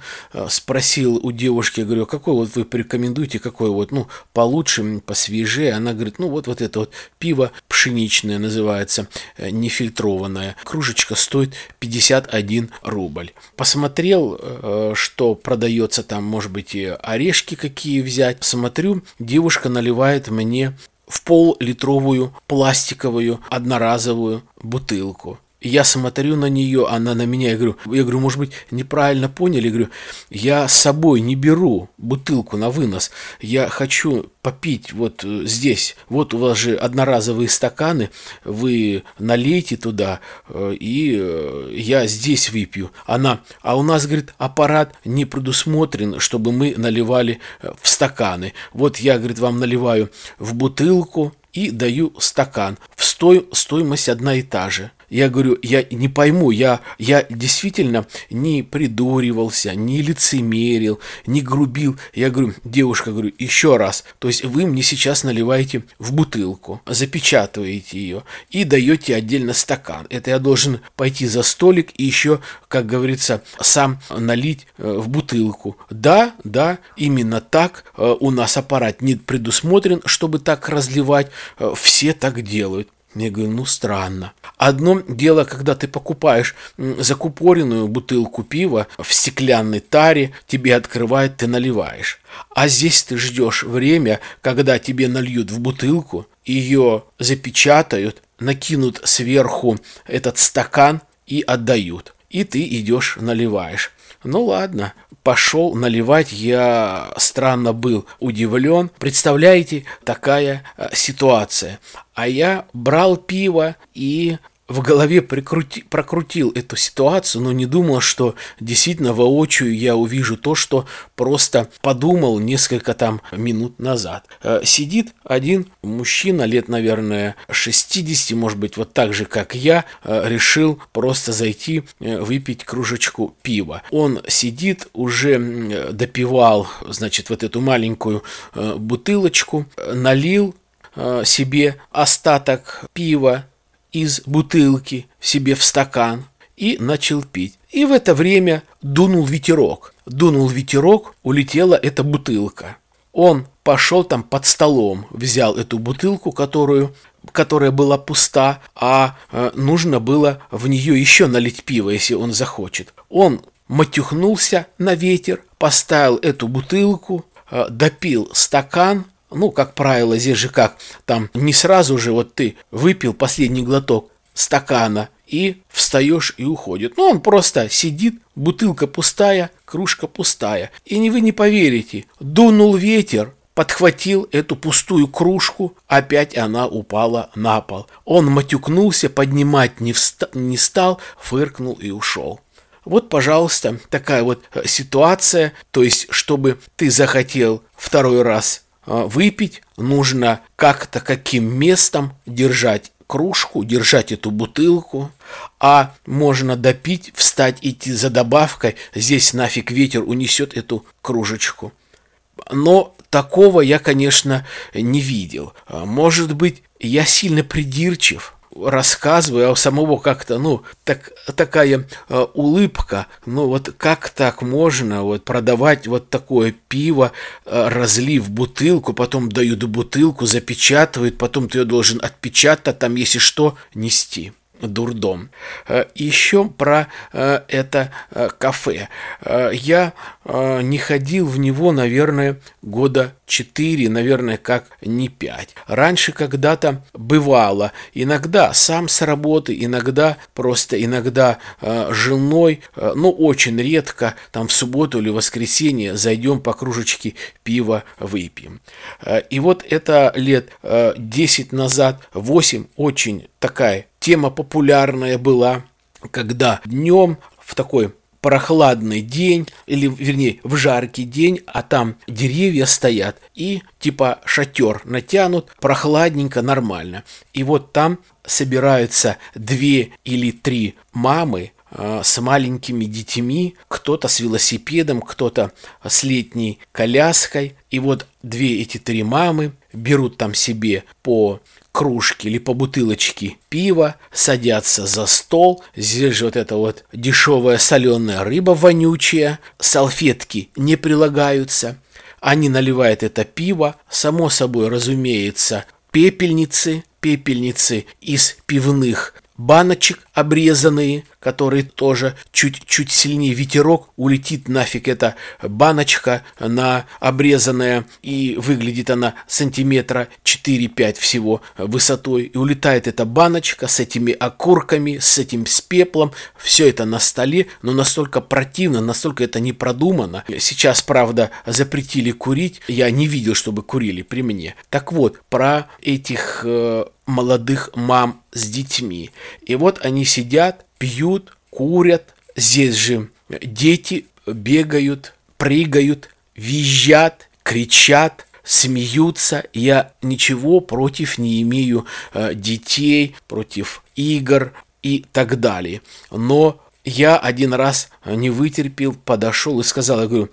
Спросил 0.50 1.18
у 1.18 1.32
девушки, 1.32 1.82
говорю, 1.82 2.06
какой 2.06 2.34
вот 2.34 2.56
вы 2.56 2.64
порекомендуете 2.64 3.04
рекомендуете 3.04 3.40
какое 3.40 3.70
вот, 3.70 3.92
ну, 3.92 4.08
получше, 4.34 5.02
посвежее. 5.06 5.74
Она 5.74 5.94
говорит, 5.94 6.20
ну, 6.20 6.30
вот, 6.30 6.48
вот 6.48 6.62
это 6.62 6.80
вот 6.80 6.92
пиво 7.20 7.33
пшеничное 7.68 8.40
называется, 8.40 9.08
э, 9.38 9.50
нефильтрованное. 9.50 10.56
Кружечка 10.64 11.16
стоит 11.16 11.54
51 11.80 12.72
рубль. 12.82 13.32
Посмотрел, 13.56 14.40
э, 14.40 14.94
что 14.96 15.36
продается 15.36 16.04
там, 16.04 16.24
может 16.24 16.52
быть, 16.52 16.76
и 16.76 16.86
орешки 16.86 17.56
какие 17.56 18.02
взять. 18.02 18.44
Смотрю, 18.44 19.04
девушка 19.20 19.70
наливает 19.70 20.30
мне 20.30 20.78
в 21.08 21.24
пол-литровую 21.24 22.36
пластиковую 22.48 23.40
одноразовую 23.50 24.44
бутылку 24.62 25.40
я 25.64 25.84
смотрю 25.84 26.36
на 26.36 26.48
нее, 26.48 26.88
она 26.88 27.16
на 27.16 27.26
меня, 27.26 27.52
я 27.52 27.56
говорю, 27.56 27.78
я 27.86 28.02
говорю, 28.02 28.20
может 28.20 28.40
быть, 28.40 28.52
неправильно 28.70 29.30
поняли, 29.30 29.66
я 29.66 29.70
говорю, 29.70 29.90
я 30.30 30.68
с 30.68 30.74
собой 30.74 31.22
не 31.22 31.36
беру 31.36 31.90
бутылку 31.98 32.58
на 32.58 32.70
вынос, 32.70 33.12
я 33.42 33.70
хочу 33.70 34.28
попить 34.42 34.92
вот 34.92 35.24
э, 35.24 35.46
здесь, 35.46 35.96
вот 36.10 36.34
у 36.34 36.38
вас 36.38 36.58
же 36.58 36.76
одноразовые 36.76 37.48
стаканы, 37.48 38.10
вы 38.44 39.04
налейте 39.18 39.78
туда, 39.78 40.20
э, 40.50 40.76
и 40.80 41.18
э, 41.18 41.72
я 41.74 42.06
здесь 42.08 42.52
выпью. 42.52 42.92
Она, 43.06 43.40
а 43.62 43.78
у 43.78 43.84
нас, 43.84 44.06
говорит, 44.06 44.34
аппарат 44.38 44.94
не 45.06 45.26
предусмотрен, 45.26 46.20
чтобы 46.20 46.52
мы 46.52 46.76
наливали 46.78 47.40
в 47.82 47.88
стаканы. 47.88 48.54
Вот 48.74 48.98
я, 48.98 49.18
говорит, 49.18 49.40
вам 49.40 49.60
наливаю 49.60 50.12
в 50.38 50.54
бутылку, 50.54 51.34
и 51.54 51.70
даю 51.70 52.14
стакан. 52.20 52.78
В 52.96 53.06
стой, 53.06 53.48
стоимость 53.52 54.10
одна 54.10 54.36
и 54.36 54.42
та 54.42 54.70
же. 54.70 54.92
Я 55.14 55.30
говорю, 55.30 55.60
я 55.62 55.86
не 55.92 56.10
пойму, 56.10 56.50
я, 56.50 56.80
я 56.98 57.24
действительно 57.30 58.08
не 58.32 58.64
придуривался, 58.64 59.76
не 59.76 60.02
лицемерил, 60.02 61.00
не 61.28 61.42
грубил. 61.42 61.98
Я 62.16 62.32
говорю, 62.32 62.56
девушка, 62.64 63.12
говорю, 63.12 63.32
еще 63.38 63.78
раз. 63.78 64.06
То 64.18 64.28
есть 64.28 64.44
вы 64.44 64.66
мне 64.66 64.82
сейчас 64.82 65.24
наливаете 65.24 65.84
в 66.00 66.14
бутылку, 66.14 66.82
запечатываете 66.88 68.00
ее 68.00 68.24
и 68.50 68.64
даете 68.64 69.14
отдельно 69.14 69.54
стакан. 69.54 70.08
Это 70.10 70.32
я 70.32 70.40
должен 70.40 70.80
пойти 70.96 71.28
за 71.28 71.44
столик 71.44 71.92
и 71.96 72.04
еще, 72.04 72.40
как 72.68 72.88
говорится, 72.88 73.44
сам 73.62 74.00
налить 74.10 74.66
э, 74.80 74.98
в 74.98 75.10
бутылку. 75.10 75.78
Да, 75.92 76.34
да, 76.44 76.80
именно 76.98 77.40
так. 77.40 77.84
Э, 77.98 78.16
у 78.20 78.32
нас 78.32 78.58
аппарат 78.58 79.04
не 79.04 79.14
предусмотрен, 79.14 80.02
чтобы 80.06 80.40
так 80.40 80.70
разливать. 80.70 81.30
Э, 81.60 81.72
все 81.76 82.14
так 82.14 82.42
делают. 82.42 82.90
Я 83.16 83.30
говорю, 83.30 83.52
ну 83.52 83.66
странно. 83.66 84.34
Одно 84.58 85.02
дело, 85.08 85.44
когда 85.44 85.76
ты 85.76 85.88
покупаешь 85.88 86.56
закупоренную 86.78 87.88
бутылку 87.88 88.44
пива 88.44 88.88
в 88.98 89.14
стеклянной 89.14 89.82
таре, 89.82 90.32
тебе 90.48 90.76
открывают, 90.76 91.38
ты 91.38 91.48
наливаешь. 91.48 92.20
А 92.56 92.68
здесь 92.68 93.04
ты 93.04 93.18
ждешь 93.18 93.64
время, 93.64 94.20
когда 94.42 94.80
тебе 94.80 95.08
нальют 95.08 95.52
в 95.52 95.60
бутылку, 95.60 96.28
ее 96.44 97.04
запечатают, 97.20 98.24
накинут 98.40 99.02
сверху 99.04 99.80
этот 100.06 100.40
стакан 100.40 101.02
и 101.28 101.42
отдают. 101.42 102.16
И 102.30 102.44
ты 102.44 102.64
идешь 102.64 103.18
наливаешь. 103.20 103.92
Ну 104.24 104.46
ладно, 104.46 104.94
пошел 105.24 105.74
наливать, 105.76 106.32
я 106.32 107.14
странно 107.18 107.74
был 107.74 108.06
удивлен. 108.20 108.90
Представляете, 109.00 109.86
такая 110.04 110.64
э, 110.78 110.90
ситуация. 110.94 111.80
А 112.14 112.28
я 112.28 112.66
брал 112.74 113.18
пиво 113.18 113.76
и 113.94 114.38
в 114.74 114.82
голове 114.82 115.22
прикрути, 115.22 115.84
прокрутил 115.88 116.52
эту 116.56 116.76
ситуацию, 116.76 117.44
но 117.44 117.52
не 117.52 117.68
думал, 117.68 118.02
что 118.02 118.36
действительно 118.60 119.14
воочию 119.14 119.78
я 119.78 119.96
увижу 119.96 120.36
то, 120.36 120.56
что 120.56 120.88
просто 121.16 121.70
подумал 121.82 122.40
несколько 122.40 122.96
там 122.96 123.22
минут 123.32 123.80
назад. 123.80 124.26
Э, 124.42 124.62
сидит 124.64 125.14
один 125.24 125.68
мужчина 125.84 126.44
лет, 126.44 126.70
наверное, 126.70 127.36
60, 127.52 128.36
может 128.36 128.58
быть, 128.58 128.76
вот 128.76 128.94
так 128.94 129.14
же, 129.14 129.26
как 129.26 129.54
я, 129.54 129.86
э, 130.04 130.24
решил 130.28 130.82
просто 130.92 131.34
зайти 131.34 131.84
э, 132.00 132.20
выпить 132.20 132.64
кружечку 132.64 133.36
пива. 133.44 133.84
Он 133.92 134.22
сидит, 134.28 134.88
уже 134.94 135.38
допивал, 135.92 136.68
значит, 136.88 137.30
вот 137.30 137.44
эту 137.44 137.62
маленькую 137.62 138.24
бутылочку, 138.56 139.66
налил 139.94 140.56
себе 141.24 141.78
остаток 141.92 142.86
пива, 142.94 143.46
из 143.94 144.22
бутылки 144.26 145.08
себе 145.22 145.56
в 145.56 145.64
стакан 145.64 146.26
и 146.58 146.78
начал 146.80 147.24
пить. 147.24 147.58
И 147.72 147.86
в 147.86 147.92
это 147.92 148.14
время 148.14 148.64
дунул 148.82 149.26
ветерок. 149.26 149.94
Дунул 150.06 150.50
ветерок, 150.50 151.16
улетела 151.24 151.76
эта 151.76 152.04
бутылка. 152.04 152.78
Он 153.14 153.48
пошел 153.64 154.04
там 154.04 154.24
под 154.24 154.46
столом, 154.46 155.06
взял 155.12 155.56
эту 155.56 155.80
бутылку, 155.80 156.32
которую 156.32 156.94
которая 157.32 157.72
была 157.72 157.98
пуста, 157.98 158.60
а 158.76 159.16
э, 159.32 159.52
нужно 159.56 160.02
было 160.02 160.42
в 160.52 160.68
нее 160.68 161.00
еще 161.00 161.28
налить 161.28 161.64
пиво, 161.64 161.90
если 161.90 162.16
он 162.16 162.34
захочет. 162.34 162.94
Он 163.10 163.42
матюхнулся 163.70 164.68
на 164.78 164.94
ветер, 164.94 165.44
поставил 165.58 166.18
эту 166.18 166.50
бутылку, 166.50 167.26
э, 167.50 167.68
допил 167.70 168.30
стакан, 168.34 169.06
ну, 169.34 169.52
как 169.52 169.74
правило, 169.74 170.18
здесь 170.18 170.38
же 170.38 170.50
как, 170.50 170.78
там 171.06 171.30
не 171.34 171.54
сразу 171.54 171.98
же 171.98 172.12
вот 172.12 172.34
ты 172.36 172.56
выпил 172.72 173.14
последний 173.14 173.64
глоток 173.64 174.10
стакана 174.34 175.10
и 175.28 175.62
встаешь 175.70 176.34
и 176.38 176.46
уходит. 176.46 176.98
Ну, 176.98 177.04
он 177.04 177.22
просто 177.22 177.70
сидит, 177.70 178.16
бутылка 178.36 178.88
пустая, 178.88 179.52
кружка 179.66 180.08
пустая. 180.08 180.72
И 180.86 181.10
вы 181.10 181.22
не 181.22 181.32
поверите, 181.32 182.06
дунул 182.20 182.76
ветер, 182.76 183.34
подхватил 183.54 184.28
эту 184.32 184.56
пустую 184.56 185.08
кружку, 185.08 185.76
опять 185.88 186.38
она 186.38 186.68
упала 186.68 187.30
на 187.36 187.62
пол. 187.62 187.88
Он 188.06 188.26
матюкнулся, 188.26 189.10
поднимать 189.10 189.80
не, 189.80 189.94
вста- 189.94 190.30
не 190.34 190.58
стал, 190.58 191.00
фыркнул 191.18 191.74
и 191.74 191.92
ушел. 191.92 192.40
Вот, 192.86 193.10
пожалуйста, 193.10 193.80
такая 193.90 194.24
вот 194.24 194.44
э, 194.54 194.64
ситуация. 194.66 195.54
То 195.72 195.84
есть, 195.84 196.08
чтобы 196.10 196.60
ты 196.76 196.92
захотел 196.92 197.64
второй 197.76 198.24
раз 198.24 198.63
выпить, 198.86 199.62
нужно 199.78 200.42
как-то 200.56 201.00
каким 201.00 201.58
местом 201.58 202.14
держать 202.26 202.92
кружку, 203.08 203.64
держать 203.64 204.12
эту 204.12 204.32
бутылку, 204.32 205.12
а 205.60 205.94
можно 206.06 206.56
допить, 206.56 207.12
встать, 207.16 207.58
идти 207.62 207.92
за 207.92 208.10
добавкой, 208.10 208.76
здесь 208.96 209.34
нафиг 209.34 209.72
ветер 209.72 210.04
унесет 210.04 210.56
эту 210.56 210.86
кружечку. 211.02 211.72
Но 212.52 212.96
такого 213.10 213.62
я, 213.62 213.80
конечно, 213.80 214.48
не 214.74 215.00
видел. 215.00 215.54
А, 215.68 215.86
может 215.86 216.34
быть, 216.34 216.64
я 216.80 217.06
сильно 217.06 217.44
придирчив, 217.44 218.34
рассказываю, 218.56 219.48
а 219.48 219.52
у 219.52 219.56
самого 219.56 219.98
как-то, 219.98 220.38
ну, 220.40 220.64
так, 220.84 221.12
такая 221.36 221.88
э, 222.10 222.26
улыбка, 222.34 223.08
ну, 223.26 223.48
вот 223.48 223.74
как 223.78 224.10
так 224.10 224.42
можно 224.42 225.04
вот 225.04 225.24
продавать 225.24 225.88
вот 225.88 226.10
такое 226.10 226.54
пиво, 226.68 227.12
э, 227.46 227.68
разлив 227.70 228.30
бутылку, 228.30 228.94
потом 228.94 229.32
дают 229.32 229.64
бутылку, 229.64 230.26
запечатывают, 230.26 231.18
потом 231.18 231.50
ты 231.50 231.60
ее 231.60 231.66
должен 231.66 232.00
отпечатать, 232.04 232.80
там, 232.80 232.96
если 232.96 233.20
что, 233.20 233.58
нести 233.74 234.34
дурдом. 234.68 235.30
Э, 235.68 235.86
Еще 235.96 236.46
про 236.46 236.88
э, 237.12 237.42
это 237.48 237.92
э, 238.12 238.30
кафе. 238.38 238.90
Я 239.26 239.94
не 240.26 240.78
ходил 240.78 241.28
в 241.28 241.38
него, 241.38 241.72
наверное, 241.72 242.40
года 242.62 243.14
4, 243.26 243.90
наверное, 243.90 244.38
как 244.38 244.68
не 244.82 245.10
5. 245.10 245.56
Раньше 245.68 246.12
когда-то 246.12 246.84
бывало, 246.94 247.72
иногда 247.94 248.54
сам 248.54 248.88
с 248.88 249.02
работы, 249.02 249.58
иногда 249.60 250.18
просто 250.34 250.82
иногда 250.84 251.40
женой, 251.62 252.62
но 252.76 253.12
очень 253.12 253.60
редко, 253.60 254.16
там 254.32 254.48
в 254.48 254.54
субботу 254.54 255.00
или 255.00 255.10
воскресенье 255.10 255.98
зайдем 255.98 256.40
по 256.40 256.54
кружечке 256.54 257.16
пива 257.44 257.84
выпьем. 258.00 258.62
И 259.30 259.40
вот 259.40 259.66
это 259.70 260.14
лет 260.16 260.50
10 260.64 261.52
назад, 261.52 262.08
8, 262.14 262.66
очень 262.76 263.28
такая 263.40 263.88
тема 264.00 264.30
популярная 264.30 265.18
была, 265.18 265.64
когда 266.12 266.62
днем 266.66 267.18
в 267.40 267.56
такой 267.56 267.94
прохладный 268.24 269.02
день, 269.02 269.50
или, 269.68 269.86
вернее, 269.88 270.40
в 270.44 270.56
жаркий 270.56 271.04
день, 271.04 271.42
а 271.46 271.62
там 271.62 271.98
деревья 272.08 272.66
стоят, 272.66 273.20
и 273.36 273.62
типа 273.80 274.22
шатер 274.24 274.82
натянут, 274.86 275.52
прохладненько, 275.60 276.42
нормально. 276.42 277.04
И 277.34 277.44
вот 277.44 277.74
там 277.74 278.00
собираются 278.26 279.18
две 279.36 279.92
или 280.06 280.32
три 280.32 280.76
мамы, 280.94 281.52
а, 281.70 282.02
с 282.02 282.22
маленькими 282.22 282.86
детьми, 282.86 283.56
кто-то 283.68 284.08
с 284.08 284.22
велосипедом, 284.22 285.02
кто-то 285.02 285.52
с 285.84 286.04
летней 286.04 286.60
коляской. 286.72 287.56
И 287.72 287.80
вот 287.80 288.08
две 288.22 288.62
эти 288.62 288.78
три 288.78 289.04
мамы 289.04 289.52
берут 289.74 290.18
там 290.18 290.34
себе 290.34 290.86
по 291.02 291.42
кружки 291.74 292.28
или 292.28 292.38
по 292.38 292.54
бутылочке 292.54 293.38
пива, 293.50 293.98
садятся 294.14 294.86
за 294.86 295.06
стол, 295.08 295.64
здесь 295.76 296.16
же 296.16 296.26
вот 296.26 296.38
эта 296.38 296.56
вот 296.56 296.86
дешевая 296.94 297.58
соленая 297.58 298.24
рыба 298.24 298.52
вонючая, 298.52 299.40
салфетки 299.60 300.50
не 300.56 300.78
прилагаются, 300.78 301.78
они 302.22 302.48
наливают 302.48 303.04
это 303.04 303.26
пиво, 303.26 303.76
само 303.90 304.30
собой 304.30 304.70
разумеется, 304.70 305.66
пепельницы, 305.92 306.86
пепельницы 307.02 307.86
из 308.00 308.38
пивных 308.46 309.16
баночек 309.36 310.00
обрезанные, 310.14 311.06
которые 311.24 311.64
тоже 311.64 312.16
чуть-чуть 312.34 312.92
сильнее 312.92 313.34
ветерок, 313.34 313.90
улетит 313.96 314.50
нафиг 314.50 314.90
эта 314.90 315.16
баночка 315.42 316.24
на 316.38 316.86
обрезанная, 317.00 317.86
и 318.02 318.36
выглядит 318.38 318.90
она 318.90 319.14
сантиметра 319.26 320.10
4-5 320.26 321.00
всего 321.00 321.42
высотой, 321.58 322.24
и 322.24 322.38
улетает 322.38 322.88
эта 322.88 323.06
баночка 323.06 323.68
с 323.68 323.80
этими 323.80 324.12
окурками, 324.12 324.98
с 325.00 325.18
этим 325.18 325.46
с 325.46 325.62
пеплом, 325.62 326.12
все 326.38 326.70
это 326.70 326.84
на 326.84 327.00
столе, 327.00 327.48
но 327.62 327.72
настолько 327.72 328.20
противно, 328.20 328.82
настолько 328.82 329.24
это 329.24 329.40
не 329.40 329.54
продумано. 329.54 330.26
Сейчас, 330.40 330.82
правда, 330.82 331.32
запретили 331.46 332.12
курить, 332.12 332.60
я 332.68 332.92
не 332.92 333.08
видел, 333.08 333.34
чтобы 333.34 333.64
курили 333.64 334.02
при 334.02 334.24
мне. 334.24 334.56
Так 334.70 334.92
вот, 334.92 335.22
про 335.30 335.70
этих 335.82 336.42
э, 336.44 336.84
молодых 337.06 337.70
мам 337.76 338.24
с 338.32 338.48
детьми. 338.48 339.12
И 339.46 339.56
вот 339.56 339.80
они 339.86 340.06
сидят, 340.06 340.66
пьют, 340.84 341.38
курят. 341.50 342.14
Здесь 342.36 342.76
же 342.76 343.10
дети 343.30 344.08
бегают, 344.28 345.14
прыгают, 345.38 346.10
визжат, 346.36 347.30
кричат, 347.42 348.28
смеются. 348.44 349.46
Я 349.54 349.94
ничего 350.02 350.60
против 350.60 351.18
не 351.18 351.42
имею 351.44 351.86
э, 352.14 352.34
детей, 352.34 353.16
против 353.30 353.82
игр 353.96 354.52
и 354.82 355.06
так 355.14 355.40
далее. 355.40 355.82
Но 356.12 356.62
я 356.84 357.16
один 357.16 357.54
раз 357.54 357.90
не 358.06 358.30
вытерпел, 358.30 358.94
подошел 358.94 359.62
и 359.62 359.64
сказал, 359.64 360.02
я 360.02 360.08
говорю, 360.08 360.26
«Э, 360.26 360.30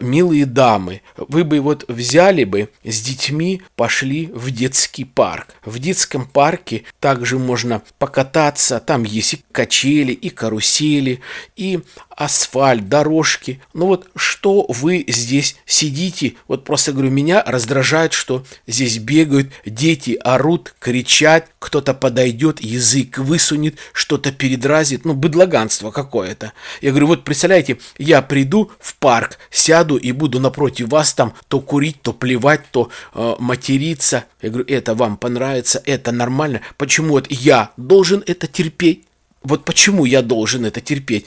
милые 0.00 0.46
дамы, 0.46 1.02
вы 1.16 1.44
бы 1.44 1.60
вот 1.60 1.84
взяли 1.88 2.44
бы 2.44 2.70
с 2.84 3.00
детьми, 3.00 3.62
пошли 3.76 4.26
в 4.32 4.50
детский 4.50 5.04
парк. 5.04 5.54
В 5.64 5.78
детском 5.78 6.26
парке 6.26 6.84
также 7.00 7.38
можно 7.38 7.82
покататься, 7.98 8.80
там 8.80 9.04
есть 9.04 9.34
и 9.34 9.44
качели, 9.52 10.12
и 10.12 10.30
карусели, 10.30 11.20
и 11.56 11.80
асфальт, 12.10 12.88
дорожки. 12.88 13.60
Ну 13.74 13.86
вот 13.86 14.08
что 14.16 14.66
вы 14.68 15.04
здесь 15.06 15.56
сидите? 15.66 16.34
Вот 16.48 16.64
просто 16.64 16.92
говорю, 16.92 17.10
меня 17.10 17.42
раздражает, 17.46 18.12
что 18.12 18.44
здесь 18.66 18.98
бегают 18.98 19.52
дети, 19.64 20.18
орут, 20.24 20.74
кричат, 20.80 21.48
кто-то 21.60 21.94
подойдет, 21.94 22.60
язык 22.60 23.18
высунет, 23.18 23.76
что-то 23.92 24.32
передразит, 24.32 25.04
ну 25.04 25.14
быдлаганство 25.14 25.92
какое-то. 25.92 26.52
Я 26.80 26.90
говорю, 26.90 27.06
вот 27.08 27.24
представляете, 27.24 27.78
я 27.98 28.20
приду 28.20 28.72
в 28.80 28.96
парк, 28.96 29.38
и 29.96 30.12
буду 30.12 30.40
напротив 30.40 30.88
вас 30.88 31.14
там 31.14 31.32
то 31.48 31.60
курить, 31.60 32.02
то 32.02 32.12
плевать, 32.12 32.62
то 32.70 32.90
э, 33.14 33.34
материться. 33.38 34.24
Я 34.42 34.50
говорю, 34.50 34.66
это 34.68 34.94
вам 34.94 35.16
понравится, 35.16 35.82
это 35.84 36.12
нормально. 36.12 36.60
Почему 36.76 37.10
вот 37.10 37.26
я 37.30 37.70
должен 37.76 38.22
это 38.26 38.46
терпеть? 38.46 39.04
Вот 39.42 39.64
почему 39.64 40.04
я 40.04 40.22
должен 40.22 40.64
это 40.64 40.80
терпеть? 40.80 41.26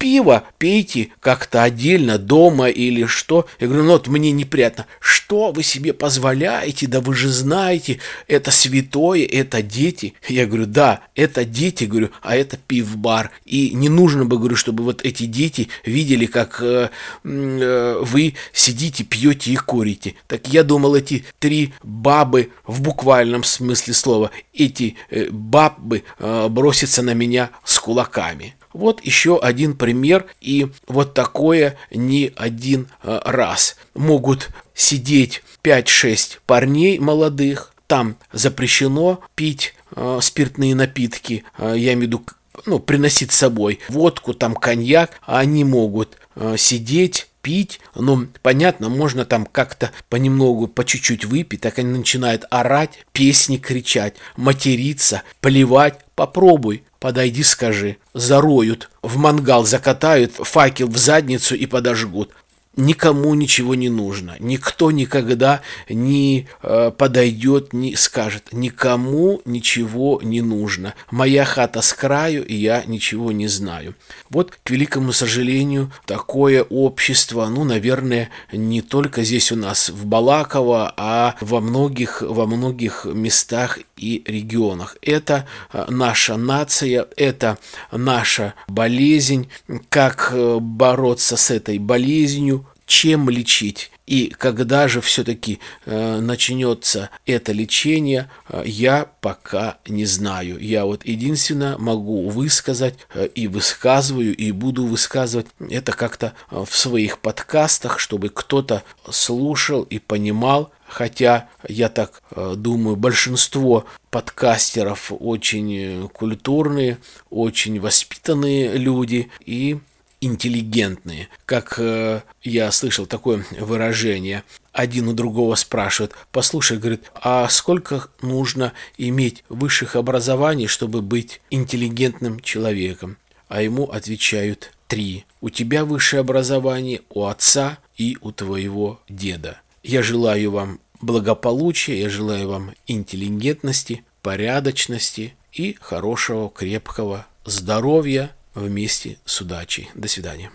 Пиво 0.00 0.44
пейте 0.56 1.10
как-то 1.20 1.62
отдельно 1.62 2.18
дома 2.18 2.70
или 2.70 3.04
что. 3.04 3.46
Я 3.60 3.66
говорю, 3.66 3.84
ну 3.84 3.92
вот 3.92 4.08
мне 4.08 4.32
неприятно. 4.32 4.86
Что 4.98 5.52
вы 5.52 5.62
себе 5.62 5.92
позволяете? 5.92 6.86
Да 6.86 7.00
вы 7.00 7.14
же 7.14 7.28
знаете, 7.28 8.00
это 8.26 8.50
святое, 8.50 9.26
это 9.26 9.60
дети. 9.60 10.14
Я 10.26 10.46
говорю, 10.46 10.64
да, 10.64 11.02
это 11.14 11.44
дети, 11.44 11.84
говорю, 11.84 12.10
а 12.22 12.34
это 12.34 12.56
пивбар. 12.56 13.30
И 13.44 13.72
не 13.74 13.90
нужно 13.90 14.24
бы, 14.24 14.38
говорю, 14.38 14.56
чтобы 14.56 14.84
вот 14.84 15.04
эти 15.04 15.26
дети 15.26 15.68
видели, 15.84 16.24
как 16.24 16.62
э, 16.62 16.88
э, 17.22 17.98
вы 18.00 18.34
сидите, 18.54 19.04
пьете 19.04 19.52
и 19.52 19.56
курите. 19.56 20.14
Так 20.26 20.48
я 20.48 20.64
думал, 20.64 20.94
эти 20.94 21.26
три 21.38 21.74
бабы 21.82 22.52
в 22.66 22.80
буквальном 22.80 23.44
смысле 23.44 23.92
слова, 23.92 24.30
эти 24.54 24.96
э, 25.10 25.28
бабы 25.30 26.04
э, 26.18 26.48
бросятся 26.48 27.02
на 27.02 27.12
меня 27.12 27.50
с 27.64 27.78
кулаками. 27.78 28.54
Вот 28.72 29.04
еще 29.04 29.38
один 29.38 29.76
пример, 29.76 30.26
и 30.40 30.68
вот 30.86 31.14
такое 31.14 31.76
не 31.90 32.32
один 32.36 32.88
э, 33.02 33.20
раз. 33.24 33.76
Могут 33.94 34.50
сидеть 34.74 35.42
5-6 35.62 36.38
парней 36.46 36.98
молодых, 36.98 37.72
там 37.86 38.16
запрещено 38.32 39.20
пить 39.34 39.74
э, 39.96 40.18
спиртные 40.22 40.74
напитки, 40.74 41.44
э, 41.58 41.74
я 41.76 41.94
имею 41.94 41.98
в 41.98 42.02
виду 42.02 42.24
ну, 42.66 42.78
приносить 42.78 43.32
с 43.32 43.38
собой 43.38 43.80
водку, 43.88 44.34
там 44.34 44.54
коньяк, 44.54 45.12
а 45.26 45.40
они 45.40 45.64
могут 45.64 46.16
э, 46.36 46.56
сидеть 46.56 47.26
пить, 47.42 47.80
ну, 47.94 48.28
понятно, 48.42 48.88
можно 48.88 49.24
там 49.24 49.46
как-то 49.46 49.90
понемногу, 50.08 50.68
по 50.68 50.84
чуть-чуть 50.84 51.24
выпить, 51.24 51.62
так 51.62 51.78
они 51.78 51.98
начинают 51.98 52.44
орать, 52.50 53.04
песни 53.12 53.56
кричать, 53.56 54.14
материться, 54.36 55.22
плевать, 55.40 56.00
попробуй, 56.14 56.84
Подойди, 57.00 57.42
скажи. 57.42 57.96
Зароют, 58.12 58.90
в 59.02 59.16
мангал 59.16 59.64
закатают, 59.64 60.34
факел 60.34 60.86
в 60.86 60.98
задницу 60.98 61.54
и 61.54 61.64
подожгут. 61.64 62.30
Никому 62.76 63.34
ничего 63.34 63.74
не 63.74 63.88
нужно. 63.88 64.36
Никто 64.38 64.90
никогда 64.90 65.60
не 65.88 66.48
э, 66.62 66.92
подойдет, 66.96 67.72
не 67.72 67.96
скажет, 67.96 68.52
никому 68.52 69.42
ничего 69.44 70.20
не 70.22 70.40
нужно. 70.40 70.94
Моя 71.10 71.44
хата 71.44 71.82
с 71.82 71.92
краю, 71.92 72.46
и 72.46 72.54
я 72.54 72.84
ничего 72.86 73.32
не 73.32 73.48
знаю. 73.48 73.94
Вот, 74.28 74.56
к 74.62 74.70
великому 74.70 75.12
сожалению, 75.12 75.92
такое 76.06 76.62
общество, 76.62 77.46
ну, 77.46 77.64
наверное, 77.64 78.30
не 78.52 78.82
только 78.82 79.24
здесь 79.24 79.50
у 79.50 79.56
нас 79.56 79.90
в 79.90 80.06
Балаково, 80.06 80.94
а 80.96 81.34
во 81.40 81.60
многих, 81.60 82.22
во 82.22 82.46
многих 82.46 83.04
местах 83.04 83.78
и 83.96 84.22
регионах. 84.26 84.96
Это 85.02 85.46
э, 85.72 85.86
наша 85.88 86.36
нация, 86.36 87.06
это 87.16 87.58
наша 87.90 88.54
болезнь. 88.68 89.48
Как 89.88 90.30
э, 90.32 90.58
бороться 90.60 91.36
с 91.36 91.50
этой 91.50 91.78
болезнью, 91.78 92.64
чем 92.90 93.30
лечить 93.30 93.92
и 94.10 94.34
когда 94.36 94.88
же 94.88 95.00
все-таки 95.00 95.60
э, 95.86 96.18
начнется 96.18 97.10
это 97.26 97.52
лечение, 97.52 98.28
э, 98.48 98.64
я 98.66 99.08
пока 99.20 99.78
не 99.86 100.04
знаю. 100.04 100.58
Я 100.58 100.84
вот 100.84 101.06
единственно 101.06 101.76
могу 101.78 102.28
высказать 102.28 102.96
э, 103.14 103.28
и 103.28 103.46
высказываю, 103.46 104.36
и 104.36 104.50
буду 104.50 104.84
высказывать 104.84 105.46
это 105.60 105.92
как-то 105.92 106.32
э, 106.50 106.64
в 106.68 106.76
своих 106.76 107.20
подкастах, 107.20 108.00
чтобы 108.00 108.30
кто-то 108.30 108.82
слушал 109.08 109.82
и 109.82 110.00
понимал, 110.00 110.72
Хотя, 110.90 111.48
я 111.68 111.88
так 111.88 112.20
э, 112.32 112.54
думаю, 112.56 112.96
большинство 112.96 113.84
подкастеров 114.10 115.12
очень 115.20 115.76
э, 115.76 116.08
культурные, 116.12 116.98
очень 117.30 117.78
воспитанные 117.78 118.76
люди 118.76 119.30
и 119.46 119.78
интеллигентные. 120.20 121.28
Как 121.46 121.74
э, 121.78 122.22
я 122.42 122.70
слышал 122.72 123.06
такое 123.06 123.44
выражение, 123.58 124.44
один 124.72 125.08
у 125.08 125.12
другого 125.14 125.54
спрашивает, 125.54 126.12
послушай, 126.30 126.78
говорит, 126.78 127.10
а 127.14 127.48
сколько 127.48 128.08
нужно 128.22 128.72
иметь 128.98 129.44
высших 129.48 129.96
образований, 129.96 130.66
чтобы 130.66 131.02
быть 131.02 131.40
интеллигентным 131.50 132.40
человеком? 132.40 133.16
А 133.48 133.62
ему 133.62 133.84
отвечают 133.84 134.72
три. 134.86 135.24
У 135.40 135.50
тебя 135.50 135.84
высшее 135.84 136.20
образование, 136.20 137.00
у 137.08 137.24
отца 137.24 137.78
и 137.96 138.16
у 138.20 138.30
твоего 138.30 139.00
деда. 139.08 139.60
Я 139.82 140.02
желаю 140.02 140.50
вам 140.50 140.80
благополучия, 141.00 141.98
я 141.98 142.10
желаю 142.10 142.48
вам 142.48 142.72
интеллигентности, 142.86 144.04
порядочности 144.22 145.34
и 145.52 145.76
хорошего, 145.80 146.50
крепкого 146.50 147.26
здоровья, 147.44 148.30
вместе 148.54 149.18
с 149.24 149.40
удачей. 149.40 149.90
До 149.94 150.08
свидания. 150.08 150.50